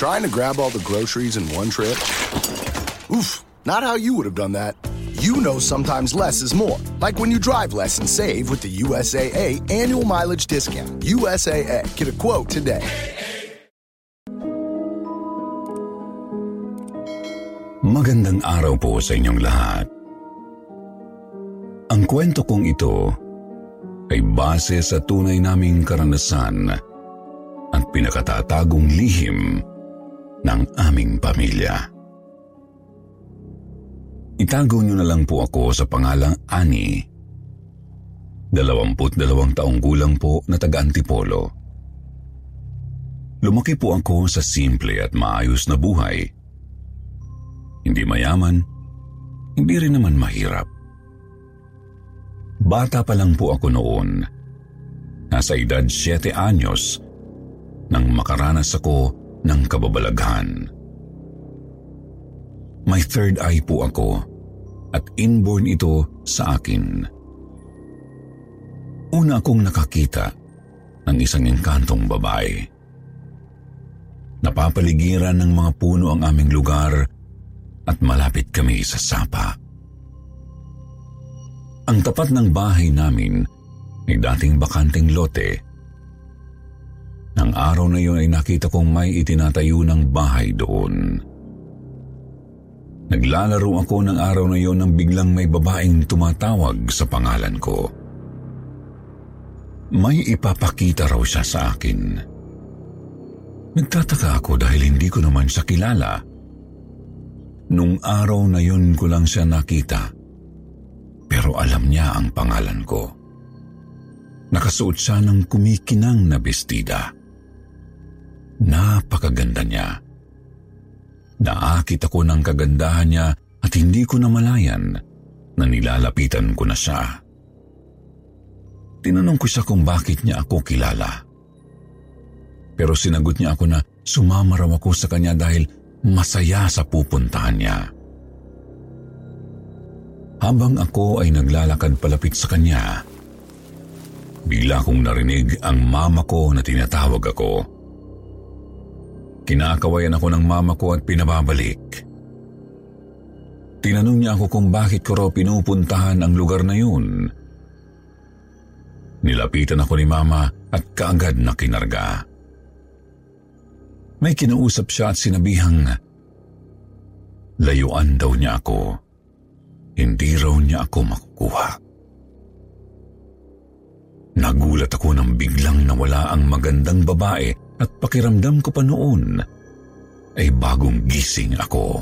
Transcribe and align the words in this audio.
Trying 0.00 0.24
to 0.24 0.32
grab 0.32 0.56
all 0.56 0.72
the 0.72 0.80
groceries 0.80 1.36
in 1.36 1.44
one 1.52 1.68
trip? 1.68 1.92
Oof, 3.12 3.44
not 3.68 3.84
how 3.84 4.00
you 4.00 4.16
would 4.16 4.24
have 4.24 4.34
done 4.34 4.56
that. 4.56 4.72
You 5.20 5.44
know 5.44 5.60
sometimes 5.60 6.16
less 6.16 6.40
is 6.40 6.56
more. 6.56 6.80
Like 7.04 7.20
when 7.20 7.28
you 7.28 7.36
drive 7.36 7.76
less 7.76 8.00
and 8.00 8.08
save 8.08 8.48
with 8.48 8.64
the 8.64 8.72
USAA 8.80 9.60
annual 9.68 10.08
mileage 10.08 10.48
discount. 10.48 11.04
USAA, 11.04 11.84
get 12.00 12.08
a 12.08 12.16
quote 12.16 12.48
today. 12.48 12.80
Magandang 17.84 18.40
araw 18.40 18.80
po 18.80 19.04
sa 19.04 19.12
inyong 19.20 19.40
lahat. 19.44 19.84
Ang 21.92 22.08
kwento 22.08 22.40
kong 22.48 22.64
ito 22.64 23.12
ay 24.08 24.24
base 24.24 24.80
sa 24.80 24.96
tunay 25.04 25.36
naming 25.44 25.84
karanasan 25.84 26.72
at 27.76 27.82
pinakatatagong 27.92 28.88
lihim 28.96 29.60
ng 30.44 30.60
aming 30.80 31.20
pamilya. 31.20 31.90
Itago 34.40 34.80
niyo 34.80 34.96
na 34.96 35.04
lang 35.04 35.28
po 35.28 35.44
ako 35.44 35.76
sa 35.76 35.84
pangalang 35.84 36.32
Ani. 36.48 37.04
Dalawamput 38.50 39.14
dalawang 39.14 39.52
taong 39.52 39.78
gulang 39.78 40.16
po 40.16 40.40
na 40.48 40.56
taga-antipolo. 40.56 41.52
Lumaki 43.44 43.76
po 43.76 43.96
ako 43.96 44.28
sa 44.28 44.40
simple 44.40 44.96
at 45.00 45.12
maayos 45.12 45.68
na 45.68 45.76
buhay. 45.76 46.24
Hindi 47.84 48.02
mayaman, 48.04 48.56
hindi 49.60 49.74
rin 49.76 49.96
naman 49.96 50.16
mahirap. 50.16 50.68
Bata 52.60 53.00
pa 53.04 53.16
lang 53.16 53.36
po 53.36 53.56
ako 53.56 53.66
noon. 53.72 54.24
Nasa 55.32 55.56
edad 55.56 55.84
7 55.84 56.32
anyos 56.32 57.00
nang 57.92 58.08
makaranas 58.12 58.76
ako 58.76 59.19
ng 59.44 59.60
kababalaghan. 59.68 60.68
May 62.88 63.02
third 63.04 63.38
eye 63.40 63.60
po 63.60 63.86
ako 63.86 64.08
at 64.96 65.04
inborn 65.20 65.68
ito 65.68 66.02
sa 66.26 66.58
akin. 66.58 67.06
Una 69.10 69.42
akong 69.42 69.62
nakakita 69.66 70.30
ng 71.06 71.16
isang 71.18 71.46
engkantong 71.46 72.06
babae. 72.06 72.62
Napapaligiran 74.40 75.36
ng 75.42 75.52
mga 75.52 75.70
puno 75.76 76.16
ang 76.16 76.24
aming 76.24 76.50
lugar 76.50 77.04
at 77.84 77.96
malapit 78.00 78.48
kami 78.48 78.80
sa 78.80 78.96
sapa. 78.96 79.52
Ang 81.90 81.98
tapat 82.06 82.30
ng 82.30 82.48
bahay 82.54 82.88
namin 82.88 83.42
ay 84.06 84.16
dating 84.16 84.62
bakanting 84.62 85.10
lote. 85.10 85.69
Nang 87.40 87.56
araw 87.56 87.88
na 87.88 87.96
yun 87.96 88.20
ay 88.20 88.28
nakita 88.28 88.68
kong 88.68 88.92
may 88.92 89.16
itinatayo 89.16 89.80
ng 89.80 90.12
bahay 90.12 90.52
doon. 90.52 91.16
Naglalaro 93.08 93.80
ako 93.80 93.96
ng 94.04 94.18
araw 94.20 94.44
na 94.52 94.60
yon 94.60 94.84
nang 94.84 94.92
biglang 94.92 95.32
may 95.32 95.48
babaeng 95.48 96.04
tumatawag 96.04 96.92
sa 96.92 97.08
pangalan 97.08 97.56
ko. 97.56 97.88
May 99.96 100.20
ipapakita 100.20 101.08
raw 101.08 101.18
siya 101.24 101.40
sa 101.40 101.72
akin. 101.72 102.00
Nagtataka 103.72 104.36
ako 104.36 104.60
dahil 104.60 104.92
hindi 104.92 105.08
ko 105.08 105.24
naman 105.24 105.48
siya 105.48 105.64
kilala. 105.64 106.20
Nung 107.72 107.98
araw 108.04 108.52
na 108.52 108.60
yun 108.60 108.92
ko 108.94 109.08
lang 109.08 109.24
siya 109.24 109.48
nakita. 109.48 110.12
Pero 111.24 111.56
alam 111.56 111.88
niya 111.88 112.20
ang 112.20 112.36
pangalan 112.36 112.84
ko. 112.84 113.08
Nakasuot 114.52 114.94
siya 114.98 115.24
ng 115.24 115.48
kumikinang 115.48 116.28
na 116.28 116.36
bestida. 116.36 117.19
Napakaganda 118.60 119.64
niya. 119.64 119.96
Naakit 121.40 122.04
ako 122.04 122.20
ng 122.28 122.40
kagandahan 122.44 123.08
niya 123.08 123.26
at 123.64 123.72
hindi 123.72 124.04
ko 124.04 124.20
namalayan 124.20 124.92
na 125.56 125.64
nilalapitan 125.64 126.52
ko 126.52 126.68
na 126.68 126.76
siya. 126.76 127.00
Tinanong 129.00 129.40
ko 129.40 129.46
siya 129.48 129.64
kung 129.64 129.80
bakit 129.80 130.20
niya 130.20 130.44
ako 130.44 130.60
kilala. 130.60 131.24
Pero 132.76 132.92
sinagot 132.92 133.40
niya 133.40 133.56
ako 133.56 133.64
na 133.64 133.80
sumama 134.04 134.60
raw 134.60 134.68
ako 134.76 134.92
sa 134.92 135.08
kanya 135.08 135.32
dahil 135.32 135.64
masaya 136.04 136.68
sa 136.68 136.84
pupuntahan 136.84 137.56
niya. 137.56 137.78
Habang 140.40 140.80
ako 140.80 141.20
ay 141.20 141.32
naglalakad 141.32 142.00
palapit 142.00 142.32
sa 142.32 142.48
kanya, 142.48 143.04
bigla 144.48 144.80
kong 144.80 145.04
narinig 145.04 145.60
ang 145.60 145.84
mama 145.84 146.24
ko 146.24 146.52
na 146.52 146.64
tinatawag 146.64 147.20
ako. 147.32 147.79
Kinakawayan 149.50 150.14
ako 150.14 150.30
ng 150.30 150.44
mama 150.46 150.78
ko 150.78 150.94
at 150.94 151.02
pinababalik. 151.02 152.06
Tinanong 153.82 154.22
niya 154.22 154.38
ako 154.38 154.46
kung 154.46 154.70
bakit 154.70 155.02
ko 155.02 155.18
raw 155.18 155.26
pinupuntahan 155.26 156.22
ang 156.22 156.38
lugar 156.38 156.62
na 156.62 156.78
yun. 156.78 157.26
Nilapitan 159.26 159.82
ako 159.82 159.98
ni 159.98 160.06
mama 160.06 160.46
at 160.70 160.94
kaagad 160.94 161.34
na 161.42 161.50
kinarga. 161.58 162.22
May 164.22 164.38
kinausap 164.38 164.86
siya 164.86 165.10
at 165.10 165.18
sinabihang, 165.18 165.98
layuan 167.58 168.22
daw 168.22 168.30
niya 168.38 168.54
ako. 168.62 169.02
Hindi 169.98 170.30
raw 170.38 170.54
niya 170.62 170.86
ako 170.86 170.98
makukuha. 171.10 171.68
Nagulat 174.38 174.94
ako 174.94 175.08
nang 175.10 175.34
biglang 175.34 175.90
nawala 175.90 176.30
ang 176.30 176.46
magandang 176.46 177.02
babae 177.02 177.69
at 177.80 177.88
pakiramdam 177.98 178.60
ko 178.60 178.70
pa 178.70 178.84
noon 178.84 179.40
ay 180.36 180.48
bagong 180.52 181.08
gising 181.08 181.56
ako. 181.56 181.98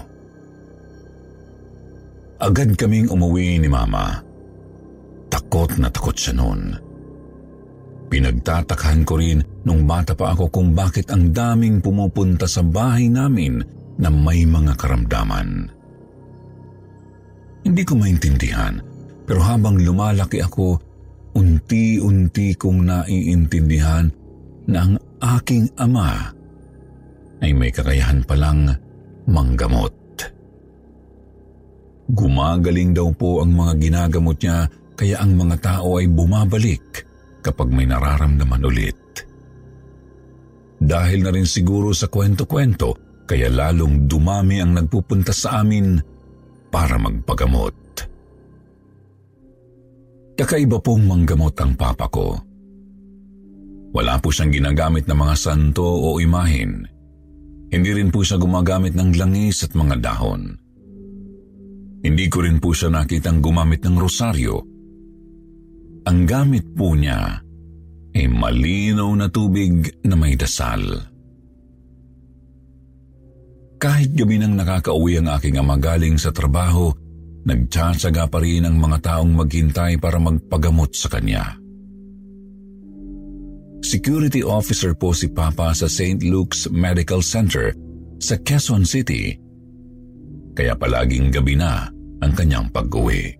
Agad 2.38 2.74
kaming 2.78 3.10
umuwi 3.10 3.58
ni 3.58 3.66
Mama. 3.70 4.20
Takot 5.30 5.74
na 5.78 5.90
takot 5.90 6.14
siya 6.14 6.34
noon. 6.38 6.74
Pinagtatakhan 8.08 9.04
ko 9.04 9.20
rin 9.20 9.42
nung 9.66 9.84
bata 9.84 10.16
pa 10.16 10.32
ako 10.32 10.48
kung 10.48 10.72
bakit 10.72 11.12
ang 11.12 11.30
daming 11.34 11.82
pumupunta 11.82 12.48
sa 12.48 12.64
bahay 12.64 13.10
namin 13.10 13.60
na 14.00 14.08
may 14.08 14.48
mga 14.48 14.72
karamdaman. 14.78 15.68
Hindi 17.66 17.82
ko 17.84 17.92
maintindihan 17.98 18.80
pero 19.28 19.44
habang 19.44 19.76
lumalaki 19.76 20.40
ako, 20.40 20.80
unti-unti 21.36 22.56
kong 22.56 22.88
naiintindihan 22.88 24.08
na 24.72 24.78
ang 24.88 24.96
aking 25.18 25.70
ama 25.78 26.32
ay 27.38 27.54
may 27.54 27.70
kakayahan 27.70 28.22
palang 28.26 28.74
manggamot. 29.30 29.94
Gumagaling 32.08 32.96
daw 32.96 33.12
po 33.12 33.44
ang 33.44 33.52
mga 33.52 33.72
ginagamot 33.78 34.38
niya 34.40 34.64
kaya 34.96 35.20
ang 35.20 35.36
mga 35.36 35.56
tao 35.60 36.00
ay 36.00 36.08
bumabalik 36.08 37.04
kapag 37.44 37.68
may 37.70 37.86
nararamdaman 37.86 38.64
ulit. 38.64 38.96
Dahil 40.78 41.26
na 41.26 41.30
rin 41.34 41.44
siguro 41.44 41.92
sa 41.92 42.08
kwento-kwento, 42.08 43.22
kaya 43.28 43.52
lalong 43.52 44.08
dumami 44.08 44.62
ang 44.62 44.72
nagpupunta 44.72 45.36
sa 45.36 45.60
amin 45.60 46.00
para 46.72 46.96
magpagamot. 46.96 47.76
Kakaiba 50.38 50.78
pong 50.80 51.04
manggamot 51.04 51.52
ang 51.60 51.74
papa 51.74 52.06
ko. 52.08 52.47
Wala 53.92 54.20
po 54.20 54.28
siyang 54.28 54.52
ginagamit 54.52 55.08
na 55.08 55.16
mga 55.16 55.34
santo 55.38 55.84
o 55.84 56.20
imahin. 56.20 56.84
Hindi 57.68 57.90
rin 57.92 58.08
po 58.08 58.24
siya 58.24 58.40
gumagamit 58.40 58.96
ng 58.96 59.16
langis 59.16 59.64
at 59.64 59.72
mga 59.76 60.00
dahon. 60.00 60.56
Hindi 62.04 62.26
ko 62.30 62.44
rin 62.44 62.62
po 62.62 62.72
siya 62.72 62.88
nakitang 62.92 63.42
gumamit 63.44 63.84
ng 63.84 63.96
rosaryo. 63.98 64.56
Ang 66.08 66.18
gamit 66.24 66.64
po 66.72 66.96
niya 66.96 67.42
ay 68.16 68.26
malinaw 68.28 69.10
na 69.12 69.28
tubig 69.28 69.92
na 70.06 70.16
may 70.16 70.32
dasal. 70.32 70.80
Kahit 73.78 74.10
gabi 74.16 74.40
nang 74.40 74.58
nakakauwi 74.58 75.22
ang 75.22 75.28
aking 75.38 75.60
ama 75.60 75.78
galing 75.78 76.18
sa 76.18 76.34
trabaho, 76.34 76.90
nagtsatsaga 77.46 78.26
pa 78.26 78.42
rin 78.42 78.66
ang 78.66 78.74
mga 78.74 78.98
taong 79.04 79.32
maghintay 79.38 80.00
para 80.02 80.18
magpagamot 80.18 80.90
sa 80.96 81.06
kanya. 81.12 81.54
Security 83.78 84.42
officer 84.42 84.90
po 84.90 85.14
si 85.14 85.30
Papa 85.30 85.70
sa 85.70 85.86
St. 85.86 86.18
Luke's 86.26 86.66
Medical 86.66 87.22
Center 87.22 87.70
sa 88.18 88.34
Quezon 88.42 88.82
City. 88.82 89.38
Kaya 90.58 90.74
palaging 90.74 91.30
gabi 91.30 91.54
na 91.54 91.86
ang 92.18 92.32
kanyang 92.34 92.66
pag-uwi. 92.74 93.38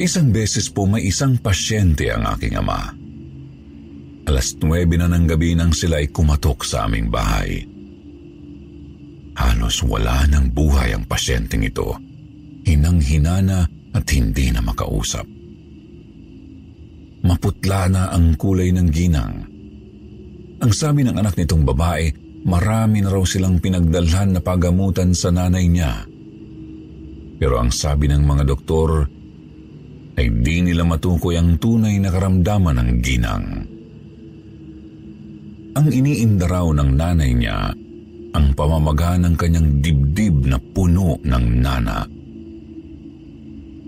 Isang 0.00 0.32
beses 0.32 0.72
po 0.72 0.88
may 0.88 1.04
isang 1.04 1.36
pasyente 1.38 2.08
ang 2.08 2.24
aking 2.34 2.56
ama. 2.56 2.96
Alas 4.24 4.56
9 4.56 4.88
na 4.96 5.06
ng 5.06 5.28
gabi 5.28 5.52
nang 5.52 5.76
sila 5.76 6.00
ay 6.00 6.08
kumatok 6.08 6.64
sa 6.64 6.88
aming 6.88 7.12
bahay. 7.12 7.68
Halos 9.36 9.84
wala 9.84 10.24
ng 10.32 10.56
buhay 10.56 10.96
ang 10.96 11.04
pasyenteng 11.04 11.68
ito. 11.68 11.92
Hinang-hinana 12.64 13.68
at 13.92 14.08
hindi 14.08 14.48
na 14.48 14.64
makausap. 14.64 15.28
Maputla 17.24 17.88
na 17.88 18.02
ang 18.12 18.36
kulay 18.36 18.68
ng 18.68 18.88
ginang. 18.92 19.34
Ang 20.60 20.72
sabi 20.76 21.00
ng 21.04 21.16
anak 21.16 21.40
nitong 21.40 21.64
babae, 21.64 22.12
marami 22.44 23.00
na 23.00 23.08
raw 23.08 23.24
silang 23.24 23.56
pinagdalhan 23.64 24.36
na 24.36 24.40
pagamutan 24.44 25.16
sa 25.16 25.32
nanay 25.32 25.64
niya. 25.64 26.04
Pero 27.40 27.56
ang 27.56 27.72
sabi 27.72 28.12
ng 28.12 28.20
mga 28.20 28.44
doktor 28.44 29.08
ay 30.20 30.26
di 30.44 30.62
nila 30.62 30.84
matukoy 30.84 31.40
ang 31.40 31.56
tunay 31.56 31.96
na 31.96 32.12
karamdaman 32.12 32.76
ng 32.76 32.90
ginang. 33.00 33.46
Ang 35.74 35.88
iniinda 35.90 36.46
raw 36.46 36.70
ng 36.70 36.90
nanay 36.92 37.32
niya 37.34 37.72
ang 38.34 38.46
pamamaga 38.52 39.16
ng 39.16 39.34
kanyang 39.34 39.80
dibdib 39.80 40.44
na 40.44 40.60
puno 40.60 41.18
ng 41.24 41.44
nana. 41.58 42.04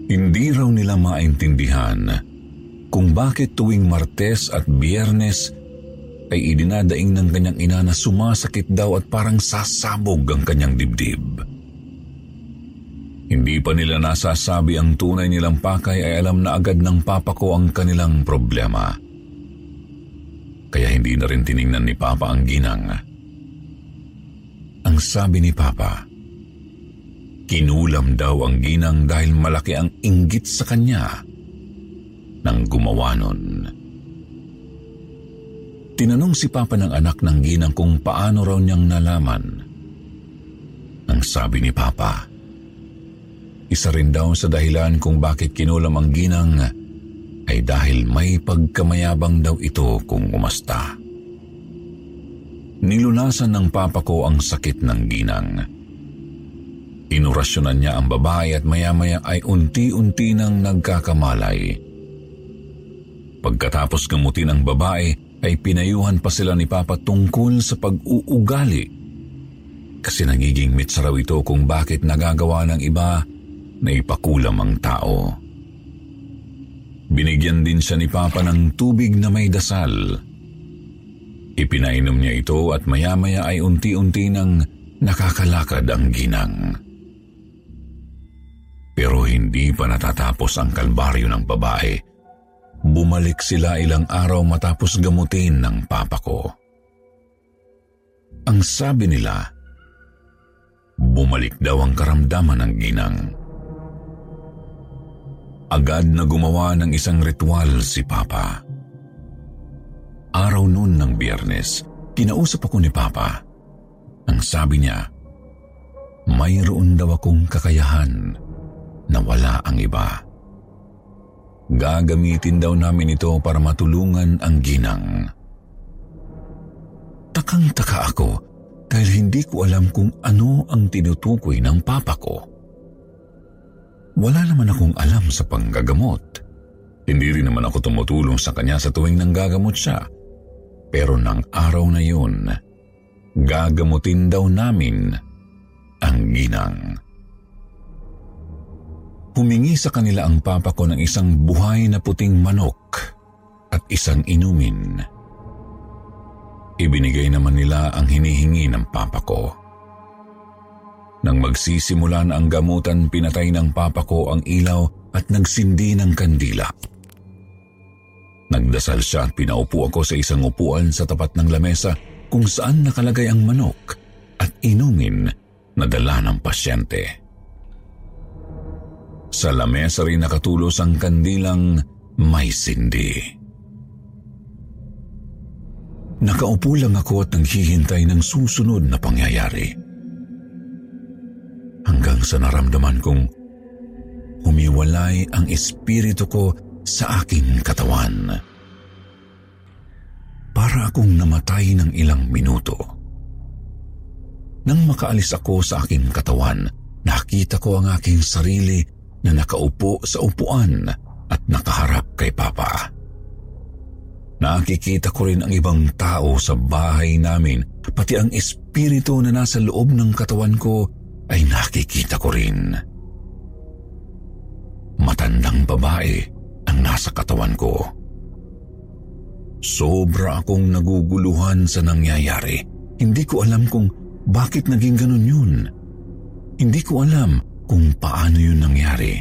Hindi 0.07 0.45
raw 0.55 0.71
nila 0.71 0.95
maintindihan 0.99 2.01
kung 2.97 3.13
bakit 3.13 3.53
tuwing 3.53 3.85
Martes 3.85 4.49
at 4.49 4.65
Biyernes 4.65 5.53
ay 6.33 6.57
idinadaing 6.57 7.13
ng 7.13 7.29
kanyang 7.29 7.59
ina 7.61 7.85
na 7.85 7.93
sumasakit 7.93 8.73
daw 8.73 8.97
at 8.97 9.05
parang 9.13 9.37
sasabog 9.37 10.25
ang 10.33 10.41
kanyang 10.49 10.81
dibdib. 10.81 11.45
Hindi 13.29 13.61
pa 13.61 13.77
nila 13.77 14.01
nasasabi 14.01 14.81
ang 14.81 14.97
tunay 14.97 15.29
nilang 15.29 15.61
pakay 15.61 16.09
ay 16.09 16.25
alam 16.25 16.41
na 16.41 16.57
agad 16.57 16.81
ng 16.81 17.05
papa 17.05 17.37
ko 17.37 17.53
ang 17.53 17.69
kanilang 17.69 18.25
problema. 18.25 18.97
Kaya 20.73 20.89
hindi 20.89 21.21
na 21.21 21.29
rin 21.29 21.45
tiningnan 21.45 21.85
ni 21.85 21.93
papa 21.93 22.33
ang 22.33 22.49
ginang. 22.49 22.97
Ang 24.89 24.97
sabi 24.97 25.45
ni 25.45 25.53
papa, 25.53 26.01
kinulam 27.45 28.17
daw 28.17 28.41
ang 28.49 28.57
ginang 28.65 29.05
dahil 29.05 29.37
malaki 29.37 29.77
ang 29.77 29.93
inggit 30.01 30.49
sa 30.49 30.65
kanya 30.65 31.26
ng 32.47 32.71
gumawa 32.71 33.19
nun. 33.19 33.67
Tinanong 35.97 36.37
si 36.37 36.47
Papa 36.47 36.77
ng 36.79 36.93
anak 36.93 37.25
ng 37.25 37.39
ginang 37.43 37.75
kung 37.75 37.99
paano 37.99 38.45
raw 38.47 38.61
niyang 38.61 38.85
nalaman. 38.87 39.45
Ang 41.09 41.21
sabi 41.25 41.65
ni 41.65 41.73
Papa, 41.73 42.29
isa 43.67 43.91
rin 43.91 44.13
daw 44.15 44.31
sa 44.37 44.47
dahilan 44.47 45.01
kung 45.03 45.19
bakit 45.19 45.57
kinulam 45.57 45.99
ang 45.99 46.13
ginang 46.15 46.55
ay 47.47 47.65
dahil 47.65 48.05
may 48.07 48.39
pagkamayabang 48.39 49.43
daw 49.43 49.57
ito 49.59 49.99
kung 50.05 50.31
umasta. 50.31 50.95
Nilunasan 52.77 53.57
ng 53.57 53.67
papa 53.73 54.05
ko 54.05 54.29
ang 54.29 54.37
sakit 54.39 54.85
ng 54.85 55.01
ginang. 55.09 55.49
Inurasyonan 57.09 57.79
niya 57.81 57.97
ang 57.97 58.11
babae 58.11 58.53
at 58.53 58.69
maya-maya 58.69 59.23
ay 59.25 59.41
unti-unti 59.47 60.37
nang 60.37 60.61
nagkakamalay. 60.61 61.86
Pagkatapos 63.47 64.11
gamutin 64.11 64.51
ang 64.51 64.67
babae, 64.67 65.15
ay 65.47 65.55
pinayuhan 65.63 66.19
pa 66.19 66.35
sila 66.35 66.59
ni 66.59 66.67
Papa 66.67 66.99
tungkol 66.99 67.63
sa 67.63 67.79
pag-uugali. 67.79 68.91
Kasi 70.03 70.27
nagiging 70.27 70.75
mitsa 70.75 71.07
raw 71.07 71.15
ito 71.15 71.39
kung 71.47 71.63
bakit 71.63 72.03
nagagawa 72.03 72.67
ng 72.67 72.83
iba 72.83 73.23
na 73.87 73.91
ipakulam 73.95 74.59
ang 74.59 74.75
tao. 74.83 75.31
Binigyan 77.07 77.63
din 77.63 77.79
siya 77.79 77.95
ni 78.03 78.11
Papa 78.11 78.43
ng 78.43 78.75
tubig 78.75 79.15
na 79.15 79.31
may 79.31 79.47
dasal. 79.47 79.95
Ipinainom 81.55 82.19
niya 82.19 82.43
ito 82.43 82.75
at 82.75 82.83
maya-maya 82.91 83.47
ay 83.47 83.63
unti-unti 83.63 84.27
nang 84.27 84.59
nakakalakad 84.99 85.87
ang 85.87 86.11
ginang. 86.11 86.75
Pero 88.99 89.23
hindi 89.23 89.71
pa 89.71 89.87
natatapos 89.87 90.59
ang 90.59 90.75
kalbaryo 90.75 91.31
ng 91.31 91.47
babae 91.47 92.06
Bumalik 92.85 93.41
sila 93.41 93.81
ilang 93.81 94.05
araw 94.11 94.45
matapos 94.45 95.01
gamutin 95.01 95.65
ng 95.65 95.89
papa 95.89 96.19
ko. 96.21 96.51
Ang 98.47 98.61
sabi 98.63 99.11
nila, 99.11 99.43
bumalik 100.97 101.57
daw 101.59 101.83
ang 101.83 101.97
karamdaman 101.97 102.63
ng 102.63 102.73
ginang. 102.79 103.17
Agad 105.67 106.07
na 106.07 106.23
gumawa 106.23 106.79
ng 106.79 106.95
isang 106.95 107.19
ritual 107.19 107.83
si 107.83 108.07
Papa. 108.07 108.63
Araw 110.31 110.63
noon 110.63 110.95
ng 110.95 111.19
biyernes, 111.19 111.83
kinausap 112.15 112.71
ako 112.71 112.79
ni 112.79 112.91
Papa. 112.93 113.43
Ang 114.31 114.39
sabi 114.39 114.79
niya, 114.79 115.11
mayroon 116.31 116.95
daw 116.95 117.19
akong 117.19 117.51
kakayahan 117.51 118.39
na 119.11 119.19
wala 119.23 119.59
ang 119.67 119.79
iba. 119.79 120.26
Gagamitin 121.67 122.63
daw 122.63 122.79
namin 122.79 123.19
ito 123.19 123.35
para 123.43 123.59
matulungan 123.59 124.39
ang 124.39 124.63
ginang. 124.63 125.27
Takang-taka 127.35 128.15
ako 128.15 128.29
dahil 128.87 129.09
hindi 129.27 129.43
ko 129.43 129.67
alam 129.67 129.91
kung 129.91 130.15
ano 130.23 130.63
ang 130.71 130.87
tinutukoy 130.87 131.59
ng 131.59 131.83
papa 131.83 132.15
ko. 132.17 132.37
Wala 134.17 134.47
naman 134.47 134.71
akong 134.73 134.95
alam 134.97 135.29
sa 135.29 135.45
panggagamot. 135.45 136.23
Hindi 137.07 137.29
rin 137.35 137.51
naman 137.51 137.67
ako 137.69 137.91
tumutulong 137.91 138.39
sa 138.41 138.55
kanya 138.55 138.81
sa 138.81 138.89
tuwing 138.95 139.19
nanggagamot 139.19 139.75
siya. 139.77 140.07
Pero 140.89 141.19
nang 141.19 141.45
araw 141.51 141.85
na 141.93 142.01
yun, 142.01 142.47
gagamutin 143.37 144.31
daw 144.31 144.47
namin 144.49 145.13
ang 146.01 146.19
ginang. 146.31 147.06
Humingi 149.37 149.77
sa 149.77 149.93
kanila 149.93 150.25
ang 150.25 150.41
papa 150.41 150.73
ko 150.73 150.89
ng 150.89 150.97
isang 150.97 151.45
buhay 151.45 151.93
na 151.93 152.01
puting 152.01 152.41
manok 152.41 153.13
at 153.69 153.85
isang 153.93 154.25
inumin. 154.25 154.97
Ibinigay 156.81 157.29
naman 157.29 157.61
nila 157.61 157.93
ang 157.93 158.09
hinihingi 158.09 158.65
ng 158.73 158.89
papa 158.89 159.21
ko. 159.21 159.53
Nang 161.21 161.45
magsisimula 161.45 162.25
na 162.25 162.41
ang 162.41 162.49
gamutan, 162.49 163.13
pinatay 163.13 163.53
ng 163.53 163.77
papa 163.77 164.09
ko 164.09 164.33
ang 164.33 164.41
ilaw 164.49 164.89
at 165.13 165.29
nagsindi 165.29 165.93
ng 166.01 166.17
kandila. 166.17 166.73
Nagdasal 168.49 169.05
siya 169.05 169.29
at 169.29 169.37
pinaupo 169.37 169.93
ako 169.93 170.01
sa 170.01 170.17
isang 170.17 170.49
upuan 170.49 170.89
sa 170.89 171.05
tapat 171.05 171.37
ng 171.37 171.53
lamesa 171.53 171.93
kung 172.33 172.49
saan 172.49 172.89
nakalagay 172.89 173.29
ang 173.29 173.45
manok 173.45 174.01
at 174.41 174.49
inumin 174.65 175.29
na 175.77 175.85
dala 175.85 176.25
ng 176.25 176.41
pasyente. 176.41 177.26
Sa 179.31 179.51
lamesa 179.53 180.07
rin 180.07 180.23
nakatulos 180.23 180.79
ang 180.81 180.97
kandilang 180.97 181.77
may 182.17 182.49
sindi. 182.49 183.37
Nakaupo 186.17 186.73
lang 186.81 186.97
ako 186.97 187.29
at 187.29 187.37
naghihintay 187.37 188.09
ng 188.09 188.25
susunod 188.25 188.89
na 188.89 188.97
pangyayari. 188.97 189.77
Hanggang 191.85 192.25
sa 192.25 192.41
naramdaman 192.41 192.99
kong 193.05 193.23
humiwalay 194.43 195.29
ang 195.37 195.45
espiritu 195.53 196.25
ko 196.25 196.57
sa 196.89 197.21
aking 197.21 197.61
katawan. 197.61 198.41
Para 200.57 200.89
akong 200.89 201.13
namatay 201.21 201.77
ng 201.77 201.91
ilang 201.93 202.33
minuto. 202.33 202.81
Nang 204.65 204.89
makaalis 204.89 205.37
ako 205.37 205.61
sa 205.61 205.85
aking 205.85 206.09
katawan, 206.11 206.65
nakita 207.05 207.61
ko 207.61 207.79
ang 207.79 207.93
aking 207.93 208.25
sarili 208.25 208.83
na 209.27 209.43
nakaupo 209.43 209.99
sa 210.07 210.23
upuan 210.23 210.87
at 211.27 211.41
nakaharap 211.51 212.07
kay 212.15 212.31
Papa. 212.31 212.95
Nakikita 214.37 215.11
ko 215.11 215.27
rin 215.27 215.43
ang 215.43 215.51
ibang 215.51 215.91
tao 215.99 216.39
sa 216.39 216.55
bahay 216.55 217.19
namin, 217.19 217.65
pati 217.91 218.21
ang 218.21 218.31
espiritu 218.31 219.19
na 219.25 219.33
nasa 219.35 219.59
loob 219.59 219.91
ng 219.91 220.13
katawan 220.15 220.55
ko 220.61 220.87
ay 221.33 221.43
nakikita 221.49 222.21
ko 222.21 222.31
rin. 222.31 222.77
Matandang 225.01 225.65
babae 225.67 226.21
ang 226.69 226.79
nasa 226.85 227.11
katawan 227.11 227.57
ko. 227.59 227.81
Sobra 229.65 230.45
akong 230.45 230.69
naguguluhan 230.71 231.65
sa 231.67 231.81
nangyayari. 231.83 232.61
Hindi 233.01 233.25
ko 233.25 233.43
alam 233.43 233.67
kung 233.67 233.89
bakit 234.29 234.69
naging 234.69 235.01
ganun 235.01 235.25
yun. 235.25 235.53
Hindi 236.61 236.81
ko 236.85 237.03
alam 237.03 237.41
kung 237.67 237.93
paano 237.99 238.39
yun 238.39 238.63
nangyari. 238.63 239.21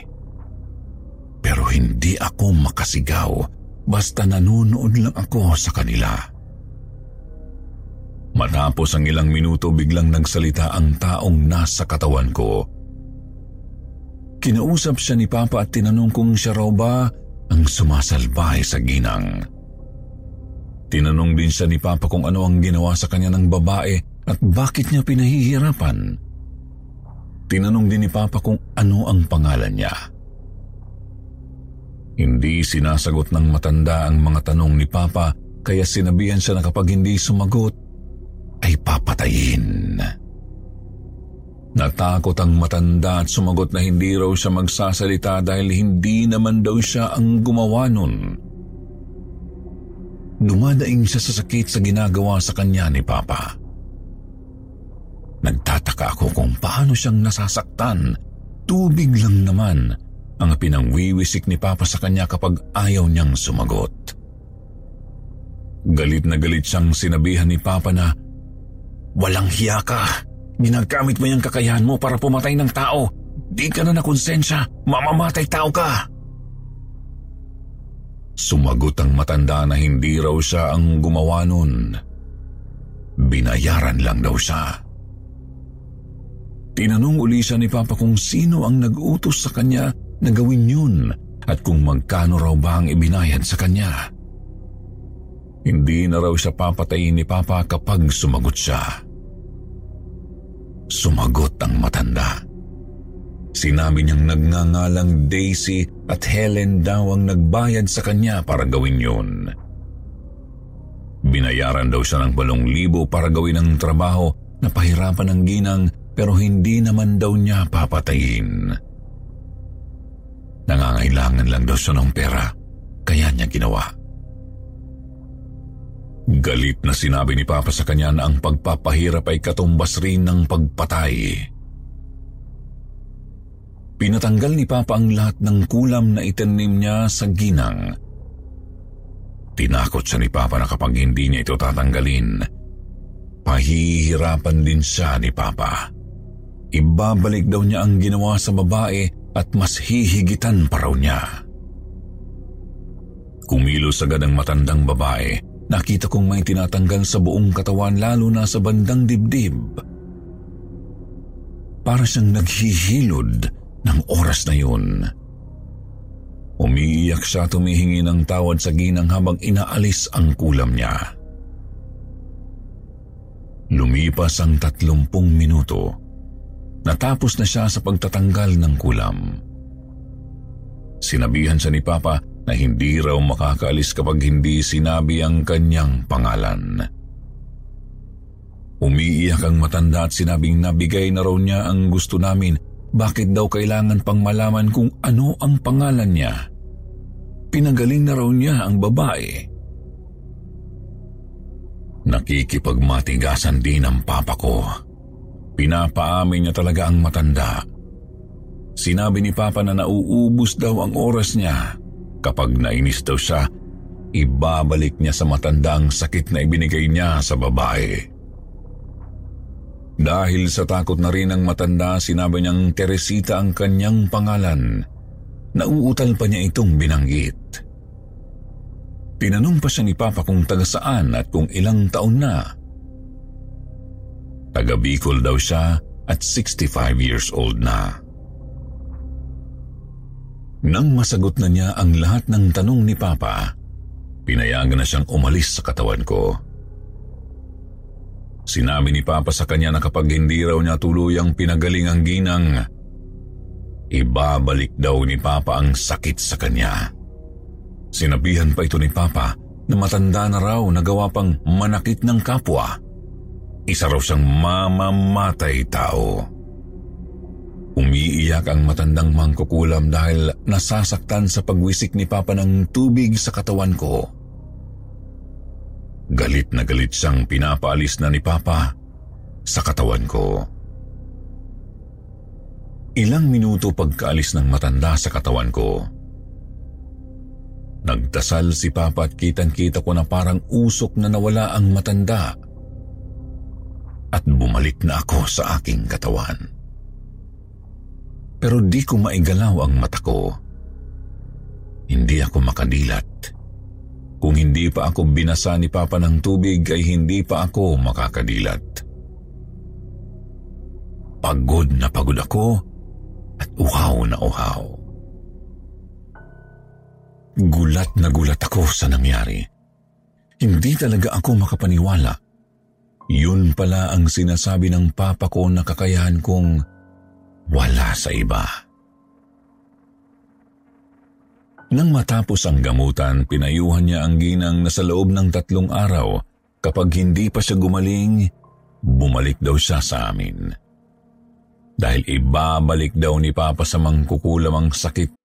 Pero 1.41 1.69
hindi 1.69 2.17
ako 2.17 2.45
makasigaw 2.71 3.31
basta 3.85 4.25
nanonood 4.25 4.97
lang 4.97 5.13
ako 5.13 5.53
sa 5.53 5.69
kanila. 5.69 6.09
Matapos 8.35 8.97
ang 8.97 9.07
ilang 9.07 9.31
minuto 9.31 9.71
biglang 9.71 10.11
nagsalita 10.11 10.75
ang 10.75 10.97
taong 10.99 11.47
nasa 11.47 11.87
katawan 11.87 12.35
ko. 12.35 12.67
Kinausap 14.43 14.99
siya 14.99 15.15
ni 15.15 15.25
Papa 15.25 15.63
at 15.63 15.71
tinanong 15.71 16.11
kung 16.11 16.35
siya 16.35 16.51
raw 16.51 16.67
ba 16.67 17.07
ang 17.49 17.63
sumasalbay 17.63 18.59
sa 18.65 18.81
ginang. 18.83 19.39
Tinanong 20.91 21.31
din 21.33 21.49
siya 21.49 21.65
ni 21.65 21.79
Papa 21.79 22.11
kung 22.11 22.27
ano 22.27 22.43
ang 22.43 22.59
ginawa 22.59 22.93
sa 22.93 23.07
kanya 23.07 23.31
ng 23.33 23.47
babae 23.47 23.95
at 24.27 24.37
bakit 24.43 24.91
niya 24.91 25.01
pinahihirapan. 25.01 26.24
Tinanong 27.45 27.85
din 27.85 28.05
ni 28.05 28.09
Papa 28.09 28.41
kung 28.41 28.57
ano 28.73 29.05
ang 29.05 29.25
pangalan 29.29 29.73
niya. 29.73 29.93
Hindi 32.15 32.63
sinasagot 32.63 33.29
ng 33.35 33.51
matanda 33.51 34.07
ang 34.07 34.23
mga 34.23 34.53
tanong 34.53 34.73
ni 34.79 34.87
Papa 34.87 35.35
kaya 35.65 35.83
sinabihan 35.83 36.39
siya 36.39 36.57
na 36.57 36.63
kapag 36.63 36.95
hindi 36.95 37.19
sumagot 37.19 37.75
ay 38.63 38.73
papatayin. 38.79 39.99
Natakot 41.75 42.39
ang 42.39 42.55
matanda 42.55 43.19
at 43.19 43.27
sumagot 43.27 43.75
na 43.75 43.83
hindi 43.83 44.15
raw 44.15 44.31
siya 44.31 44.47
magsasalita 44.47 45.43
dahil 45.43 45.67
hindi 45.75 46.23
naman 46.23 46.63
daw 46.63 46.79
siya 46.79 47.11
ang 47.19 47.43
gumawa 47.43 47.91
nun. 47.91 48.39
Dumadaing 50.39 51.03
siya 51.03 51.19
sa 51.19 51.43
sakit 51.43 51.67
sa 51.67 51.79
ginagawa 51.83 52.39
sa 52.39 52.55
kanya 52.55 52.87
ni 52.87 53.03
Papa. 53.03 53.64
Nagtataka 55.45 56.17
ako 56.17 56.33
kung 56.33 56.57
paano 56.57 56.97
siyang 56.97 57.21
nasasaktan. 57.21 58.17
Tubig 58.65 59.13
lang 59.13 59.45
naman 59.45 59.93
ang 60.41 60.51
pinangwiwisik 60.57 61.45
ni 61.45 61.55
Papa 61.61 61.85
sa 61.85 62.01
kanya 62.01 62.25
kapag 62.25 62.57
ayaw 62.73 63.05
niyang 63.05 63.37
sumagot. 63.37 63.93
Galit 65.85 66.25
na 66.25 66.41
galit 66.41 66.65
siyang 66.65 66.89
sinabihan 66.97 67.45
ni 67.45 67.61
Papa 67.61 67.93
na, 67.93 68.09
Walang 69.15 69.47
hiya 69.47 69.79
ka! 69.85 70.25
Ginagamit 70.59 71.21
mo 71.21 71.29
yung 71.29 71.43
kakayahan 71.43 71.85
mo 71.85 71.95
para 71.95 72.17
pumatay 72.17 72.57
ng 72.57 72.71
tao. 72.73 73.07
Di 73.51 73.69
ka 73.71 73.85
na 73.85 73.95
nakonsensya. 73.95 74.65
Mamamatay 74.87 75.45
tao 75.47 75.71
ka. 75.71 76.09
Sumagot 78.35 78.99
ang 78.99 79.15
matanda 79.15 79.63
na 79.63 79.79
hindi 79.79 80.19
raw 80.19 80.35
siya 80.35 80.75
ang 80.75 80.99
gumawa 80.99 81.47
nun. 81.47 81.95
Binayaran 83.15 84.03
lang 84.03 84.19
daw 84.19 84.35
siya. 84.35 84.84
Tinanong 86.75 87.17
uli 87.23 87.39
siya 87.39 87.55
ni 87.55 87.71
Papa 87.71 87.95
kung 87.95 88.19
sino 88.19 88.67
ang 88.67 88.83
nag-utos 88.83 89.47
sa 89.47 89.49
kanya 89.55 89.95
na 90.19 90.29
gawin 90.29 90.67
yun 90.67 90.95
at 91.47 91.63
kung 91.63 91.87
magkano 91.87 92.35
raw 92.35 92.51
ba 92.51 92.83
ang 92.83 92.91
ibinayad 92.91 93.47
sa 93.47 93.55
kanya. 93.55 94.11
Hindi 95.65 96.05
na 96.05 96.19
raw 96.19 96.35
siya 96.35 96.51
papatayin 96.51 97.15
ni 97.15 97.23
Papa 97.23 97.63
kapag 97.63 98.11
sumagot 98.11 98.53
siya. 98.53 98.83
Sumagot 100.91 101.57
ang 101.63 101.79
matanda. 101.81 102.43
Sinabi 103.55 104.03
niyang 104.03 104.27
nagngangalang 104.27 105.31
Daisy 105.31 105.87
at 106.11 106.21
Helen 106.27 106.83
daw 106.83 107.15
ang 107.15 107.31
nagbayad 107.31 107.87
sa 107.87 108.03
kanya 108.03 108.43
para 108.43 108.67
gawin 108.67 108.99
yun. 108.99 109.47
Binayaran 111.25 111.87
daw 111.87 112.03
siya 112.03 112.27
ng 112.27 112.35
balong 112.35 112.67
libo 112.67 113.07
para 113.07 113.31
gawin 113.31 113.57
ang 113.57 113.79
trabaho 113.79 114.29
na 114.59 114.69
pahirapan 114.69 115.33
ng 115.33 115.41
ginang 115.47 115.83
pero 116.15 116.33
hindi 116.39 116.79
naman 116.79 117.19
daw 117.19 117.35
niya 117.35 117.67
papatayin. 117.67 118.71
Nangangailangan 120.65 121.45
lang 121.45 121.63
daw 121.67 121.77
siya 121.77 121.93
ng 121.99 122.09
pera, 122.15 122.49
kaya 123.05 123.29
niya 123.29 123.45
ginawa. 123.45 123.85
Galit 126.25 126.81
na 126.81 126.89
sinabi 126.89 127.37
ni 127.37 127.45
Papa 127.45 127.69
sa 127.69 127.85
kanya 127.85 128.09
na 128.09 128.25
ang 128.25 128.41
pagpapahirap 128.41 129.29
ay 129.29 129.37
katumbas 129.37 130.01
rin 130.01 130.25
ng 130.25 130.49
pagpatay. 130.49 131.37
Pinatanggal 134.01 134.51
ni 134.57 134.65
Papa 134.65 134.97
ang 134.97 135.13
lahat 135.13 135.37
ng 135.37 135.69
kulam 135.69 136.17
na 136.17 136.25
itanim 136.25 136.81
niya 136.81 137.05
sa 137.05 137.29
ginang. 137.29 137.93
Tinakot 139.55 140.03
siya 140.03 140.19
ni 140.19 140.27
Papa 140.27 140.59
na 140.59 140.67
kapag 140.67 140.97
hindi 140.97 141.29
niya 141.29 141.45
ito 141.45 141.55
tatanggalin, 141.55 142.43
pahihirapan 143.45 144.57
din 144.65 144.81
siya 144.83 145.21
ni 145.21 145.29
Papa. 145.29 145.94
Ibabalik 146.75 147.47
daw 147.47 147.63
niya 147.63 147.87
ang 147.87 148.03
ginawa 148.03 148.35
sa 148.35 148.51
babae 148.51 149.07
at 149.31 149.47
mas 149.55 149.79
hihigitan 149.79 150.67
pa 150.67 150.83
raw 150.83 150.91
niya. 150.91 151.23
Kumilos 153.47 154.03
agad 154.03 154.25
ang 154.25 154.35
matandang 154.35 154.83
babae 154.83 155.55
Nakita 155.65 156.05
kong 156.05 156.29
may 156.29 156.45
tinatanggal 156.45 157.01
sa 157.01 157.17
buong 157.17 157.49
katawan 157.49 157.97
lalo 157.97 158.29
na 158.29 158.45
sa 158.45 158.61
bandang 158.61 159.09
dibdib. 159.09 159.57
Para 161.81 162.05
siyang 162.05 162.37
naghihilod 162.37 163.49
ng 163.85 163.99
oras 164.09 164.45
na 164.45 164.55
yun. 164.57 164.85
Umiiyak 166.61 167.25
siya 167.25 167.49
tumihingi 167.49 168.05
ng 168.05 168.29
tawad 168.29 168.61
sa 168.61 168.71
ginang 168.73 169.09
habang 169.09 169.37
inaalis 169.41 170.07
ang 170.13 170.37
kulam 170.37 170.77
niya. 170.77 170.93
Lumipas 173.73 174.37
ang 174.39 174.61
tatlumpung 174.61 175.33
minuto. 175.33 176.04
Natapos 176.85 177.41
na 177.41 177.45
siya 177.49 177.65
sa 177.65 177.81
pagtatanggal 177.81 178.61
ng 178.61 178.73
kulam. 178.77 179.17
Sinabihan 181.01 181.57
siya 181.57 181.73
ni 181.73 181.81
Papa 181.81 182.21
na 182.45 182.53
hindi 182.53 183.01
raw 183.01 183.17
makakaalis 183.17 183.97
kapag 183.97 184.21
hindi 184.21 184.61
sinabi 184.61 185.25
ang 185.25 185.41
kanyang 185.41 186.05
pangalan. 186.05 186.85
Umiiyak 188.85 189.41
ang 189.41 189.57
matanda 189.57 190.05
at 190.05 190.13
sinabing 190.13 190.61
nabigay 190.61 191.09
na 191.09 191.25
raw 191.25 191.33
niya 191.33 191.65
ang 191.65 191.89
gusto 191.89 192.21
namin. 192.21 192.53
Bakit 192.95 193.33
daw 193.33 193.49
kailangan 193.49 194.05
pang 194.05 194.21
malaman 194.21 194.69
kung 194.69 194.93
ano 195.01 195.33
ang 195.41 195.57
pangalan 195.59 196.11
niya? 196.13 196.33
Pinagaling 197.49 198.03
na 198.05 198.13
raw 198.13 198.29
niya 198.29 198.55
ang 198.61 198.77
babae. 198.77 199.25
Nakikipagmatigasan 202.05 203.57
din 203.57 203.89
ang 203.89 204.05
papa 204.05 204.37
ko. 204.37 204.84
Pinapaamin 205.55 206.47
niya 206.47 206.53
talaga 206.53 206.91
ang 206.91 206.99
matanda. 206.99 207.63
Sinabi 208.75 209.23
ni 209.23 209.31
Papa 209.31 209.63
na 209.63 209.71
nauubos 209.71 210.59
daw 210.59 210.83
ang 210.83 210.93
oras 210.99 211.39
niya 211.39 211.79
Kapag 212.25 212.57
nainis 212.57 213.05
daw 213.05 213.13
siya, 213.13 213.45
ibabalik 214.09 214.97
niya 214.97 215.13
sa 215.13 215.29
matanda 215.29 215.77
ang 215.77 215.93
sakit 215.93 216.33
na 216.33 216.41
ibinigay 216.41 216.89
niya 216.89 217.21
sa 217.21 217.37
babae. 217.37 218.01
Dahil 220.01 220.49
sa 220.49 220.65
takot 220.65 220.97
na 220.97 221.13
rin 221.13 221.29
ng 221.29 221.45
matanda, 221.45 222.01
sinabi 222.01 222.41
niyang 222.41 222.73
Teresita 222.73 223.37
ang 223.37 223.53
kanyang 223.53 224.09
pangalan. 224.09 224.81
Nauutal 225.53 226.17
pa 226.17 226.25
niya 226.25 226.49
itong 226.49 226.81
binanggit. 226.81 227.37
Tinanong 229.21 229.61
pa 229.61 229.69
siya 229.69 229.85
ni 229.85 229.93
Papa 229.93 230.25
kung 230.25 230.49
taga 230.49 230.65
saan 230.65 231.13
at 231.13 231.29
kung 231.29 231.45
ilang 231.53 231.87
taon 231.93 232.25
na. 232.25 232.41
Taga 234.55 234.79
Bicol 234.79 235.19
daw 235.19 235.35
siya 235.35 235.75
at 236.07 236.19
65 236.23 236.95
years 237.03 237.27
old 237.35 237.59
na. 237.59 237.91
Nang 240.63 240.95
masagot 240.95 241.35
na 241.43 241.51
niya 241.51 241.75
ang 241.75 241.91
lahat 241.99 242.23
ng 242.31 242.55
tanong 242.55 242.87
ni 242.87 242.95
Papa, 242.95 243.51
pinayagan 244.23 244.79
na 244.79 244.87
siyang 244.87 245.05
umalis 245.11 245.59
sa 245.59 245.61
katawan 245.61 246.01
ko. 246.07 246.39
Sinabi 248.47 248.95
ni 248.95 249.03
Papa 249.03 249.35
sa 249.35 249.43
kanya 249.43 249.75
na 249.75 249.83
kapag 249.83 250.07
hindi 250.07 250.39
raw 250.47 250.57
niya 250.63 250.79
tuluyang 250.79 251.35
pinagaling 251.35 251.91
ang 251.91 252.01
ginang, 252.07 252.47
ibabalik 253.91 254.71
daw 254.79 255.03
ni 255.03 255.19
Papa 255.19 255.59
ang 255.59 255.75
sakit 255.75 256.17
sa 256.17 256.39
kanya. 256.39 256.95
Sinabihan 257.91 258.55
pa 258.55 258.63
ito 258.63 258.79
ni 258.79 258.87
Papa 258.87 259.35
na 259.67 259.75
matanda 259.75 260.31
na 260.31 260.39
raw 260.39 260.63
nagawa 260.63 261.11
pang 261.11 261.35
manakit 261.43 262.07
ng 262.07 262.23
kapwa. 262.23 262.84
Isa 263.65 263.89
raw 263.89 263.97
siyang 263.97 264.21
mamamatay 264.21 265.65
tao. 265.73 266.21
Umiiyak 267.75 268.45
ang 268.47 268.63
matandang 268.63 269.11
mangkukulam 269.11 269.89
dahil 269.91 270.31
nasasaktan 270.47 271.27
sa 271.27 271.43
pagwisik 271.43 271.97
ni 271.97 272.07
Papa 272.07 272.37
ng 272.37 272.69
tubig 272.71 273.17
sa 273.17 273.33
katawan 273.33 273.73
ko. 273.75 274.05
Galit 276.13 276.53
na 276.53 276.61
galit 276.61 276.93
siyang 276.93 277.25
pinapaalis 277.25 277.97
na 277.99 278.13
ni 278.13 278.21
Papa 278.21 278.77
sa 279.41 279.65
katawan 279.65 280.05
ko. 280.05 280.45
Ilang 282.95 283.27
minuto 283.27 283.75
pagkaalis 283.75 284.37
ng 284.39 284.47
matanda 284.47 284.95
sa 284.95 285.09
katawan 285.11 285.51
ko. 285.51 285.83
Nagdasal 287.85 288.55
si 288.55 288.71
Papa 288.71 289.09
at 289.09 289.17
kitang-kita 289.17 289.83
ko 289.83 289.91
na 289.91 290.07
parang 290.07 290.39
usok 290.47 290.95
na 291.01 291.11
nawala 291.11 291.51
ang 291.51 291.75
matanda 291.75 292.44
at 294.15 294.23
bumalik 294.23 294.79
na 294.87 295.03
ako 295.03 295.27
sa 295.27 295.59
aking 295.59 295.83
katawan 295.91 296.55
pero 298.45 298.61
di 298.61 298.85
ko 298.85 299.01
maigalaw 299.01 299.65
ang 299.65 299.73
mata 299.81 299.97
ko. 300.05 300.29
Hindi 301.89 302.21
ako 302.21 302.37
makadilat. 302.45 303.09
hindi 304.25 304.73
pa 304.73 304.89
ako 304.89 305.13
binasa 305.13 305.53
ni 305.57 305.69
Papa 305.69 306.01
ng 306.01 306.17
tubig 306.17 306.65
ay 306.69 306.81
hindi 306.81 307.21
pa 307.21 307.45
ako 307.45 307.77
makakadilat. 307.77 308.85
Pagod 311.21 311.69
na 311.73 311.89
pagod 311.89 312.17
ako 312.17 312.45
at 313.37 313.49
uhaw 313.53 314.05
na 314.09 314.17
uhaw. 314.17 314.61
Gulat 317.37 317.91
na 318.01 318.09
gulat 318.09 318.41
ako 318.41 318.65
sa 318.65 318.89
nangyari. 318.89 319.41
Hindi 320.41 320.73
talaga 320.73 321.17
ako 321.17 321.45
makapaniwala. 321.45 322.13
Yun 323.05 323.53
pala 323.53 323.93
ang 323.93 324.09
sinasabi 324.09 324.73
ng 324.73 324.93
papa 324.97 325.29
ko 325.29 325.45
na 325.45 325.61
kakayahan 325.61 326.17
kong 326.21 326.61
wala 327.53 327.93
sa 327.93 328.09
iba. 328.09 328.41
Nang 331.75 331.89
matapos 331.89 332.45
ang 332.45 332.61
gamutan, 332.61 333.25
pinayuhan 333.25 333.85
niya 333.85 334.05
ang 334.05 334.21
ginang 334.21 334.61
na 334.61 334.71
sa 334.71 334.85
loob 334.85 335.11
ng 335.11 335.27
tatlong 335.33 335.69
araw, 335.69 336.21
kapag 336.61 336.93
hindi 336.97 337.29
pa 337.29 337.41
siya 337.41 337.57
gumaling, 337.57 338.25
bumalik 338.85 339.41
daw 339.41 339.57
siya 339.57 339.81
sa 339.81 340.13
amin. 340.13 340.53
Dahil 341.75 342.07
ibabalik 342.07 342.95
daw 342.95 343.19
ni 343.19 343.35
Papa 343.35 343.67
sa 343.67 343.81
mangkukulamang 343.81 344.71
sakit 344.71 345.24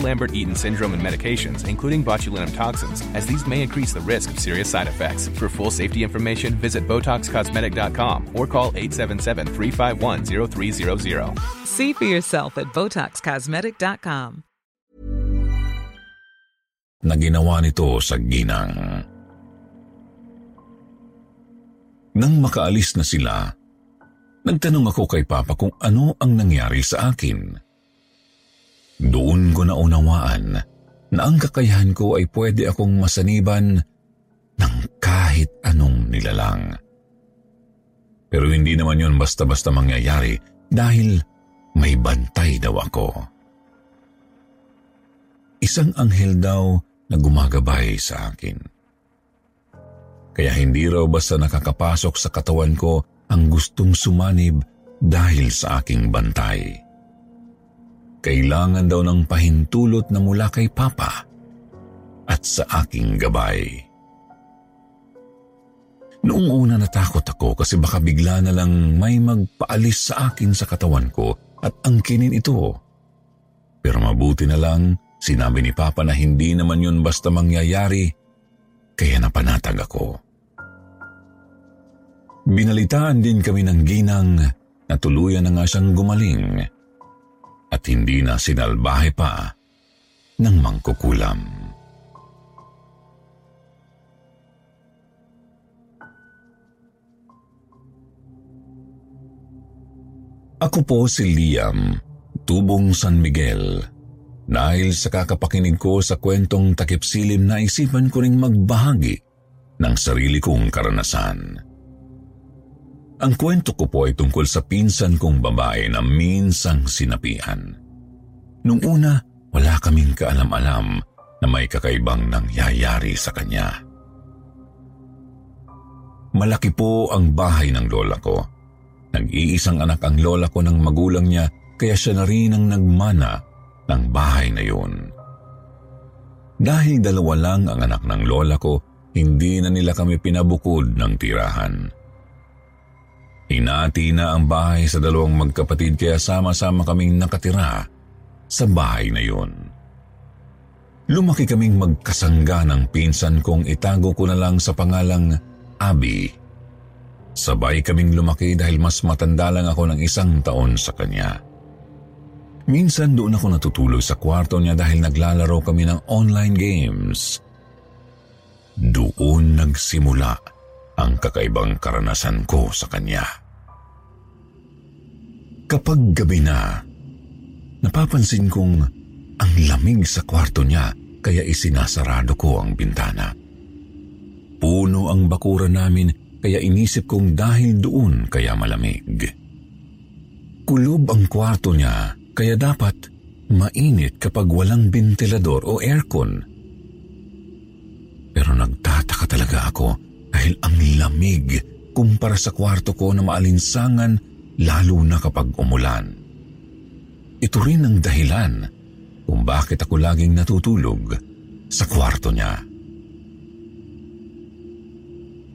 Lambert-Eaton 0.00 0.54
syndrome 0.54 0.94
and 0.94 1.02
medications, 1.02 1.68
including 1.68 2.02
botulinum 2.04 2.54
toxins, 2.54 3.02
as 3.14 3.26
these 3.26 3.46
may 3.46 3.62
increase 3.62 3.92
the 3.92 4.00
risk 4.00 4.30
of 4.30 4.38
serious 4.38 4.68
side 4.68 4.88
effects. 4.88 5.28
For 5.28 5.48
full 5.48 5.70
safety 5.70 6.02
information, 6.02 6.54
visit 6.54 6.86
BotoxCosmetic.com 6.88 8.30
or 8.34 8.46
call 8.46 8.72
877-351-0300. 8.72 11.38
See 11.64 11.92
for 11.92 12.04
yourself 12.04 12.58
at 12.58 12.66
BotoxCosmetic.com. 12.66 14.44
na 17.02 17.14
ginawa 17.14 17.62
nito 17.62 18.02
sa 18.02 18.18
ginang. 18.18 18.74
Nang 22.18 22.34
makaalis 22.42 22.98
na 22.98 23.04
sila, 23.06 23.34
nagtanong 24.42 24.90
ako 24.90 25.06
kay 25.06 25.22
Papa 25.22 25.54
kung 25.54 25.70
ano 25.78 26.18
ang 26.18 26.34
nangyari 26.34 26.82
sa 26.82 27.14
akin. 27.14 27.67
Doon 28.98 29.54
ko 29.54 29.62
naunawaan 29.62 30.58
na 31.08 31.20
ang 31.22 31.38
kakayahan 31.38 31.94
ko 31.94 32.18
ay 32.18 32.26
pwede 32.34 32.68
akong 32.68 32.98
masaniban 32.98 33.78
ng 34.58 34.74
kahit 34.98 35.48
anong 35.62 36.10
nilalang. 36.10 36.74
Pero 38.28 38.50
hindi 38.50 38.76
naman 38.76 39.00
yon 39.00 39.16
basta-basta 39.16 39.72
mangyayari 39.72 40.36
dahil 40.68 41.16
may 41.78 41.96
bantay 41.96 42.60
daw 42.60 42.76
ako. 42.76 43.08
Isang 45.62 45.94
anghel 45.96 46.36
daw 46.36 46.76
na 47.08 47.16
gumagabay 47.16 47.96
sa 47.96 48.34
akin. 48.34 48.58
Kaya 50.36 50.54
hindi 50.54 50.86
raw 50.86 51.02
basta 51.08 51.34
nakakapasok 51.34 52.14
sa 52.14 52.28
katawan 52.30 52.76
ko 52.78 53.02
ang 53.32 53.50
gustong 53.50 53.90
sumanib 53.96 54.62
dahil 55.02 55.50
sa 55.50 55.82
aking 55.82 56.14
bantay. 56.14 56.87
Kailangan 58.28 58.84
daw 58.92 59.00
ng 59.00 59.24
pahintulot 59.24 60.12
na 60.12 60.20
mula 60.20 60.52
kay 60.52 60.68
Papa 60.68 61.24
at 62.28 62.44
sa 62.44 62.84
aking 62.84 63.16
gabay. 63.16 63.64
Noong 66.28 66.48
una 66.52 66.76
natakot 66.76 67.24
ako 67.24 67.64
kasi 67.64 67.80
baka 67.80 68.04
bigla 68.04 68.44
na 68.44 68.52
lang 68.52 69.00
may 69.00 69.16
magpaalis 69.16 70.12
sa 70.12 70.28
akin 70.28 70.52
sa 70.52 70.68
katawan 70.68 71.08
ko 71.08 71.32
at 71.64 71.72
angkinin 71.88 72.36
ito. 72.36 72.76
Pero 73.80 73.96
mabuti 73.96 74.44
na 74.44 74.60
lang 74.60 75.00
Sinabi 75.18 75.66
ni 75.66 75.74
Papa 75.74 76.06
na 76.06 76.14
hindi 76.14 76.54
naman 76.54 76.78
yun 76.78 77.02
basta 77.02 77.26
mangyayari, 77.26 78.06
kaya 78.94 79.18
napanatag 79.18 79.74
ako. 79.82 80.14
Binalitaan 82.48 83.20
din 83.20 83.42
kami 83.42 83.66
ng 83.66 83.80
ginang 83.82 84.38
na 84.88 84.94
tuluyan 84.96 85.44
na 85.44 85.52
nga 85.52 85.64
siyang 85.68 85.92
gumaling 85.92 86.64
at 87.68 87.82
hindi 87.88 88.24
na 88.24 88.40
sinalbahe 88.40 89.12
pa 89.12 89.52
ng 90.40 90.56
mangkukulam. 90.58 91.40
Ako 100.58 100.82
po 100.82 101.06
si 101.06 101.22
Liam, 101.38 101.94
tubong 102.42 102.90
San 102.90 103.22
Miguel. 103.22 103.78
Dahil 104.48 104.90
sa 104.90 105.12
kakapakinig 105.12 105.78
ko 105.78 106.02
sa 106.02 106.18
kwentong 106.18 106.74
takipsilim 106.74 107.46
na 107.46 107.62
isipan 107.62 108.10
ko 108.10 108.24
ring 108.24 108.40
magbahagi 108.40 109.14
ng 109.78 109.94
sarili 109.94 110.42
kong 110.42 110.72
karanasan. 110.72 111.67
Ang 113.18 113.34
kwento 113.34 113.74
ko 113.74 113.90
po 113.90 114.06
ay 114.06 114.14
tungkol 114.14 114.46
sa 114.46 114.62
pinsan 114.62 115.18
kong 115.18 115.42
babae 115.42 115.90
na 115.90 115.98
minsang 115.98 116.86
sinapian. 116.86 117.74
Nung 118.62 118.78
una, 118.86 119.18
wala 119.50 119.74
kaming 119.82 120.14
kaalam-alam 120.14 121.02
na 121.42 121.46
may 121.50 121.66
kakaibang 121.66 122.30
nangyayari 122.30 123.18
sa 123.18 123.34
kanya. 123.34 123.74
Malaki 126.30 126.70
po 126.70 127.10
ang 127.10 127.34
bahay 127.34 127.74
ng 127.74 127.90
lola 127.90 128.14
ko. 128.22 128.38
Nag-iisang 129.10 129.82
anak 129.82 129.98
ang 130.06 130.22
lola 130.22 130.46
ko 130.46 130.62
ng 130.62 130.78
magulang 130.78 131.26
niya 131.26 131.50
kaya 131.74 131.98
siya 131.98 132.22
na 132.22 132.24
rin 132.28 132.54
ang 132.54 132.70
nagmana 132.70 133.42
ng 133.90 134.02
bahay 134.14 134.54
na 134.54 134.62
yun. 134.62 135.10
Dahil 136.58 137.02
dalawa 137.02 137.34
lang 137.34 137.66
ang 137.66 137.82
anak 137.82 138.06
ng 138.06 138.22
lola 138.30 138.54
ko, 138.62 138.78
hindi 139.10 139.58
na 139.58 139.74
nila 139.74 139.90
kami 139.90 140.22
pinabukod 140.22 140.94
ng 140.94 141.12
tirahan. 141.18 141.97
Hinati 143.48 144.12
na 144.12 144.36
ang 144.36 144.44
bahay 144.44 144.84
sa 144.84 145.00
dalawang 145.00 145.32
magkapatid 145.32 145.96
kaya 145.96 146.20
sama-sama 146.20 146.84
kaming 146.84 147.16
nakatira 147.16 147.88
sa 148.44 148.64
bahay 148.68 149.08
na 149.08 149.24
yun. 149.24 149.50
Lumaki 151.08 151.48
kaming 151.48 151.80
magkasangga 151.80 152.68
ng 152.68 152.92
pinsan 152.92 153.40
kong 153.40 153.64
itago 153.64 154.12
ko 154.12 154.28
na 154.28 154.36
lang 154.36 154.60
sa 154.60 154.76
pangalang 154.76 155.32
Abby. 155.80 156.28
Sabay 157.32 157.80
kaming 157.80 158.12
lumaki 158.12 158.52
dahil 158.52 158.76
mas 158.76 159.00
matanda 159.00 159.48
lang 159.48 159.64
ako 159.64 159.96
ng 159.96 160.00
isang 160.04 160.44
taon 160.44 160.76
sa 160.76 160.92
kanya. 160.92 161.40
Minsan 162.68 163.16
doon 163.16 163.32
ako 163.40 163.46
natutulog 163.56 164.04
sa 164.04 164.20
kwarto 164.20 164.60
niya 164.60 164.76
dahil 164.76 165.00
naglalaro 165.00 165.64
kami 165.64 165.88
ng 165.88 166.04
online 166.12 166.52
games. 166.52 167.40
Doon 168.76 169.56
nagsimula 169.56 170.57
ang 170.98 171.14
kakaibang 171.22 171.78
karanasan 171.78 172.42
ko 172.42 172.74
sa 172.74 172.90
kanya. 172.90 173.22
Kapag 175.70 176.16
gabi 176.16 176.42
na, 176.42 176.82
napapansin 177.86 178.50
kong 178.50 178.76
ang 179.38 179.52
lamig 179.70 180.02
sa 180.02 180.26
kwarto 180.26 180.66
niya 180.66 180.90
kaya 181.22 181.46
isinasarado 181.46 182.34
ko 182.34 182.58
ang 182.58 182.74
bintana. 182.74 183.30
Puno 184.58 185.06
ang 185.06 185.30
bakura 185.30 185.70
namin 185.70 186.10
kaya 186.42 186.58
inisip 186.58 187.06
kong 187.06 187.38
dahil 187.38 187.78
doon 187.78 188.26
kaya 188.26 188.58
malamig. 188.58 189.22
Kulob 190.66 191.06
ang 191.14 191.30
kwarto 191.30 191.78
niya 191.78 192.18
kaya 192.34 192.58
dapat 192.58 193.12
mainit 193.54 194.18
kapag 194.18 194.50
walang 194.50 194.90
bentilador 194.90 195.62
o 195.62 195.78
aircon. 195.78 196.42
Pero 198.34 198.50
nagtataka 198.56 199.24
talaga 199.30 199.70
ako 199.70 200.07
dahil 200.32 200.54
ang 200.60 200.76
lamig 200.98 201.58
kumpara 201.92 202.38
sa 202.38 202.54
kwarto 202.54 202.94
ko 202.94 203.10
na 203.10 203.26
maalinsangan 203.26 204.12
lalo 204.62 204.98
na 205.02 205.18
kapag 205.18 205.50
umulan. 205.58 206.06
Ito 207.38 207.58
rin 207.62 207.86
ang 207.86 208.02
dahilan 208.02 208.66
kung 209.26 209.42
bakit 209.46 209.82
ako 209.86 210.00
laging 210.00 210.34
natutulog 210.34 211.14
sa 211.70 211.84
kwarto 211.86 212.34
niya. 212.34 212.58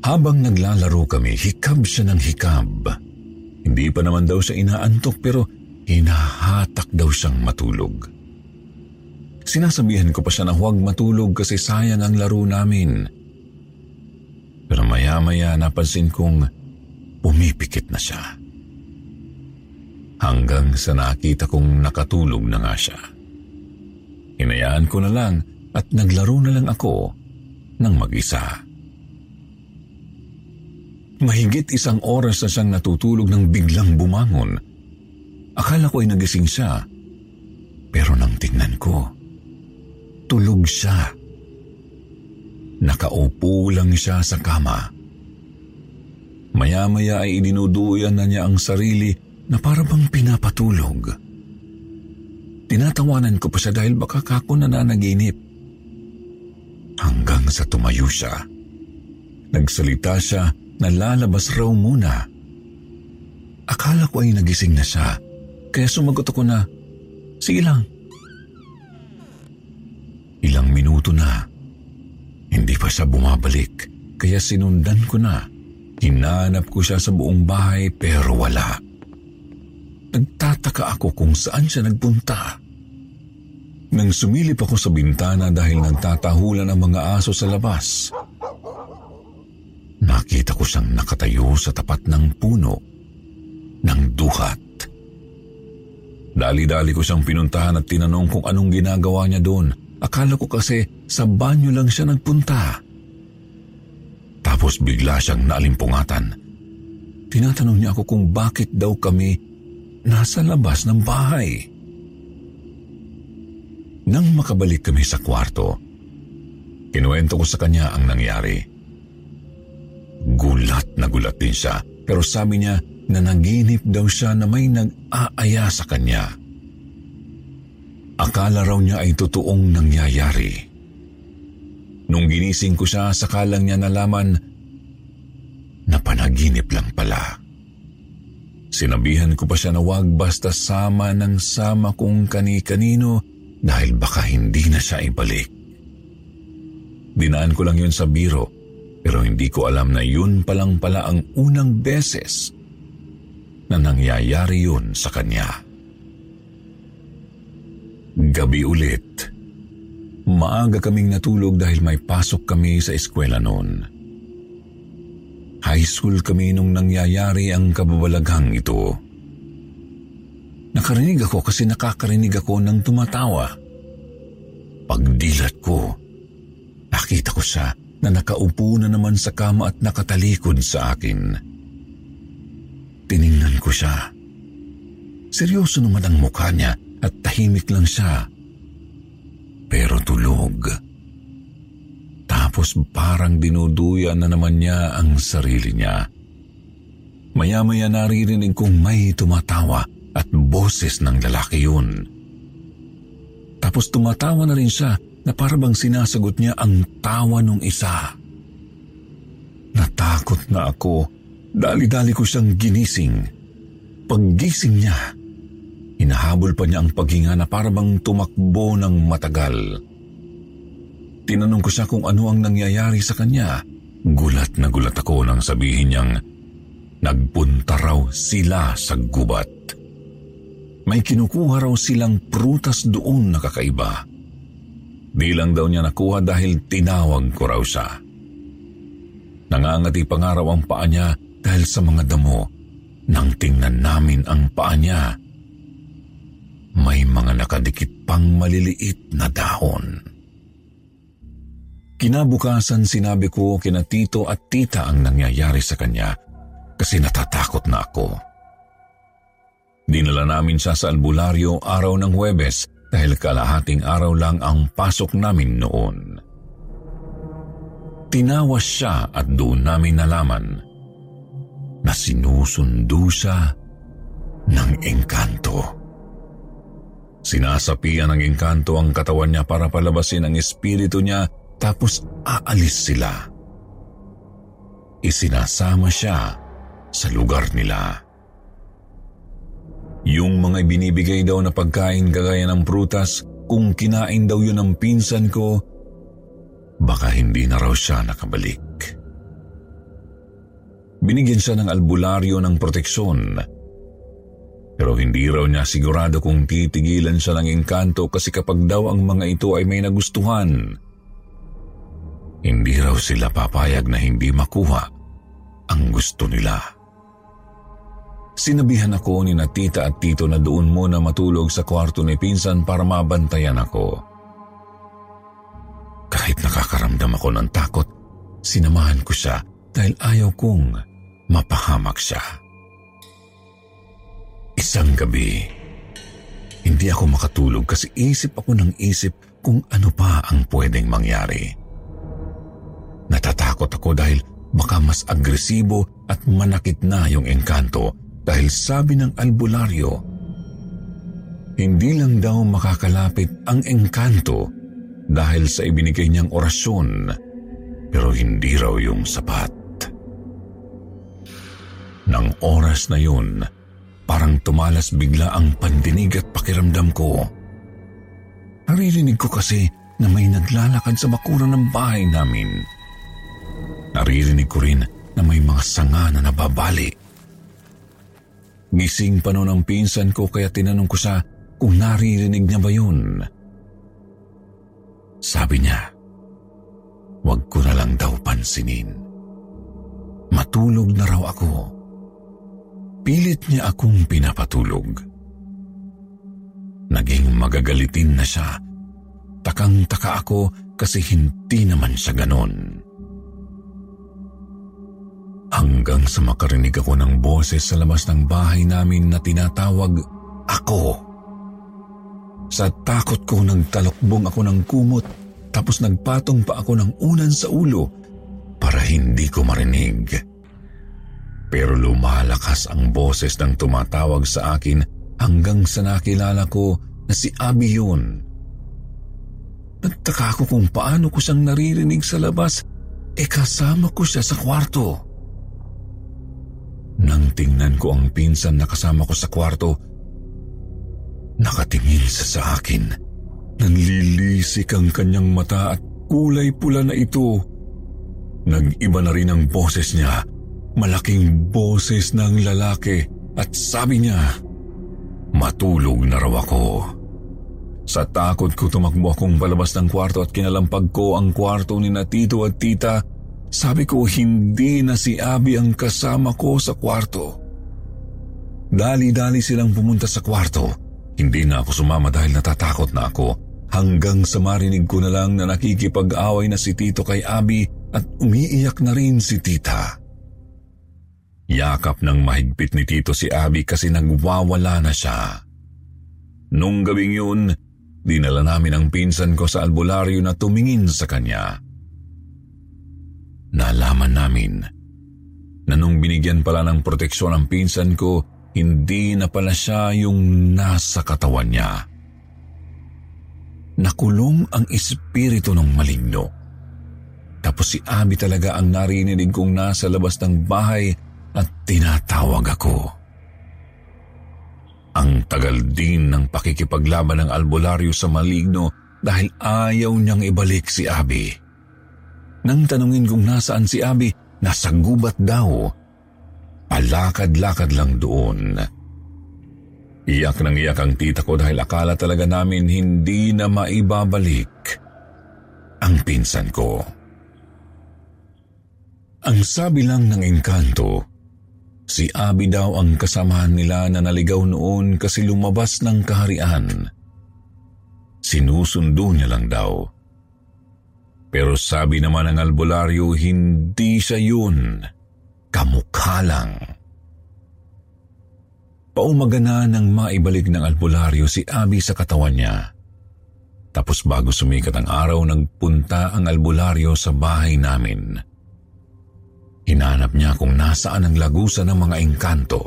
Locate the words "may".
124.47-124.67, 161.83-161.99, 198.69-199.17, 230.83-230.99, 246.73-247.05, 309.69-309.85, 370.09-370.27, 375.21-375.39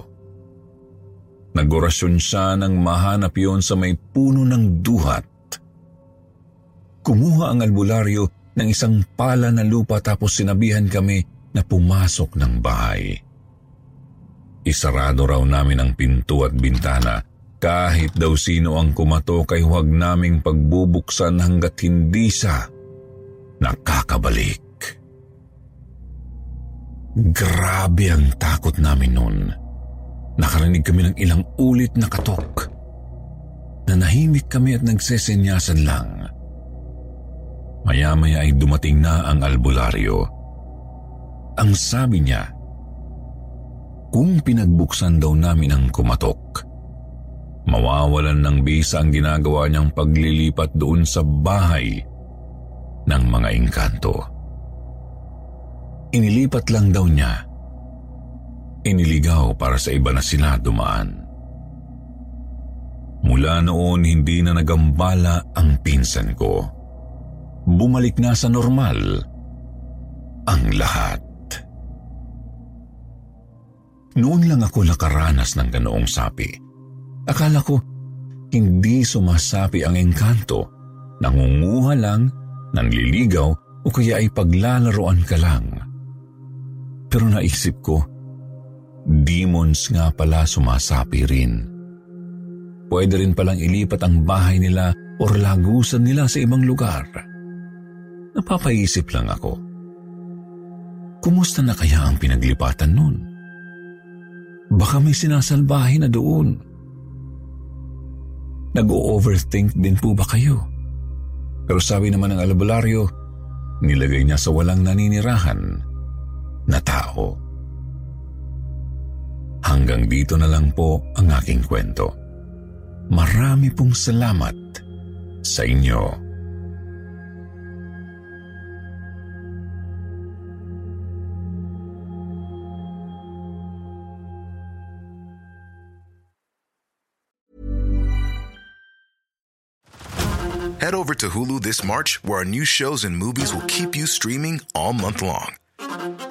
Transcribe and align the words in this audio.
Nagorasyon 1.56 2.16
siya 2.20 2.56
nang 2.56 2.76
mahanap 2.80 3.32
yon 3.36 3.64
sa 3.64 3.76
may 3.76 3.96
puno 3.96 4.44
ng 4.44 4.84
duhat. 4.84 5.24
Kumuha 7.00 7.52
ang 7.52 7.60
albularyo 7.64 8.52
ng 8.56 8.68
isang 8.68 9.04
pala 9.16 9.52
na 9.52 9.64
lupa 9.64 10.00
tapos 10.00 10.36
sinabihan 10.36 10.88
kami 10.88 11.24
na 11.56 11.64
pumasok 11.64 12.36
ng 12.36 12.52
bahay. 12.60 13.16
Isarado 14.66 15.24
raw 15.24 15.40
namin 15.40 15.78
ang 15.78 15.90
pinto 15.94 16.42
at 16.42 16.52
bintana 16.52 17.22
kahit 17.56 18.12
daw 18.12 18.36
sino 18.36 18.76
ang 18.76 18.92
kumato 18.92 19.46
kay 19.48 19.64
huwag 19.64 19.88
naming 19.88 20.44
pagbubuksan 20.44 21.40
hanggat 21.40 21.78
hindi 21.86 22.28
siya 22.28 22.68
nakakabalik. 23.62 24.65
Grabe 27.16 28.12
ang 28.12 28.28
takot 28.36 28.76
namin 28.76 29.16
noon. 29.16 29.48
Nakarinig 30.36 30.84
kami 30.84 31.08
ng 31.08 31.16
ilang 31.16 31.40
ulit 31.56 31.96
na 31.96 32.12
katok. 32.12 32.68
Nanahimik 33.88 34.52
kami 34.52 34.76
at 34.76 34.84
nagsesenyasan 34.84 35.80
lang. 35.88 36.28
Maya-maya 37.88 38.44
ay 38.44 38.52
dumating 38.52 39.00
na 39.00 39.32
ang 39.32 39.40
albularyo. 39.40 40.28
Ang 41.56 41.72
sabi 41.72 42.20
niya, 42.20 42.52
kung 44.12 44.36
pinagbuksan 44.44 45.16
daw 45.16 45.32
namin 45.32 45.72
ang 45.72 45.84
kumatok, 45.88 46.68
mawawalan 47.64 48.44
ng 48.44 48.58
bisa 48.60 49.00
ang 49.00 49.08
ginagawa 49.08 49.72
niyang 49.72 49.88
paglilipat 49.88 50.76
doon 50.76 51.08
sa 51.08 51.24
bahay 51.24 51.96
ng 53.08 53.22
mga 53.24 53.48
engkanto. 53.56 54.35
Inilipat 56.14 56.70
lang 56.70 56.94
daw 56.94 57.06
niya. 57.06 57.42
Iniligaw 58.86 59.58
para 59.58 59.74
sa 59.80 59.90
iba 59.90 60.14
na 60.14 60.22
sila 60.22 60.54
dumaan. 60.62 61.26
Mula 63.26 63.58
noon 63.66 64.06
hindi 64.06 64.38
na 64.46 64.54
nagambala 64.54 65.42
ang 65.58 65.82
pinsan 65.82 66.38
ko. 66.38 66.62
Bumalik 67.66 68.22
na 68.22 68.30
sa 68.38 68.46
normal 68.46 68.98
ang 70.46 70.62
lahat. 70.78 71.18
Noon 74.14 74.46
lang 74.46 74.62
ako 74.62 74.86
nakaranas 74.86 75.58
ng 75.58 75.68
ganoong 75.74 76.06
sapi. 76.06 76.48
Akala 77.26 77.58
ko 77.60 77.82
hindi 78.54 79.02
sumasapi 79.02 79.82
ang 79.82 79.98
engkanto, 79.98 80.70
nangunguha 81.18 81.92
lang, 81.98 82.30
nanliligaw 82.72 83.50
o 83.82 83.88
kaya 83.90 84.22
ay 84.22 84.30
paglalaroan 84.30 85.20
ka 85.26 85.34
lang. 85.36 85.66
Pero 87.06 87.30
naisip 87.30 87.78
ko, 87.82 88.02
demons 89.06 89.90
nga 89.94 90.10
pala 90.10 90.42
sumasapi 90.42 91.20
rin. 91.26 91.52
Pwede 92.86 93.18
rin 93.18 93.34
palang 93.34 93.58
ilipat 93.58 94.02
ang 94.02 94.22
bahay 94.26 94.58
nila 94.58 94.94
o 95.22 95.24
lagusan 95.30 96.06
nila 96.06 96.26
sa 96.26 96.42
ibang 96.42 96.62
lugar. 96.62 97.06
Napapaisip 98.36 99.10
lang 99.14 99.30
ako. 99.30 99.58
Kumusta 101.22 101.64
na 101.64 101.74
kaya 101.74 102.06
ang 102.06 102.20
pinaglipatan 102.20 102.92
nun? 102.94 103.16
Baka 104.70 104.98
may 104.98 105.14
sinasalbahin 105.14 106.06
na 106.06 106.10
doon. 106.10 106.58
Nag-overthink 108.76 109.72
din 109.78 109.96
po 109.96 110.12
ba 110.12 110.26
kayo? 110.28 110.68
Pero 111.66 111.80
sabi 111.80 112.12
naman 112.12 112.36
ng 112.36 112.42
albularyo, 112.44 113.08
nilagay 113.82 114.22
niya 114.26 114.38
sa 114.38 114.52
walang 114.52 114.84
naninirahan 114.84 115.85
na 116.66 116.82
tao. 116.82 117.38
Hanggang 119.66 120.06
dito 120.06 120.38
na 120.38 120.46
lang 120.46 120.70
po 120.70 121.02
ang 121.18 121.30
aking 121.42 121.66
kwento. 121.66 122.14
Marami 123.10 123.70
pong 123.70 123.94
salamat 123.94 124.54
sa 125.42 125.62
inyo. 125.66 126.26
Head 140.86 140.94
over 140.94 141.18
to 141.18 141.30
Hulu 141.30 141.62
this 141.62 141.82
March, 141.82 142.22
where 142.22 142.38
our 142.38 142.44
new 142.44 142.62
shows 142.62 143.02
and 143.02 143.16
movies 143.16 143.50
will 143.50 143.66
keep 143.66 143.96
you 143.96 144.06
streaming 144.06 144.60
all 144.70 144.92
month 144.92 145.18
long. 145.18 145.58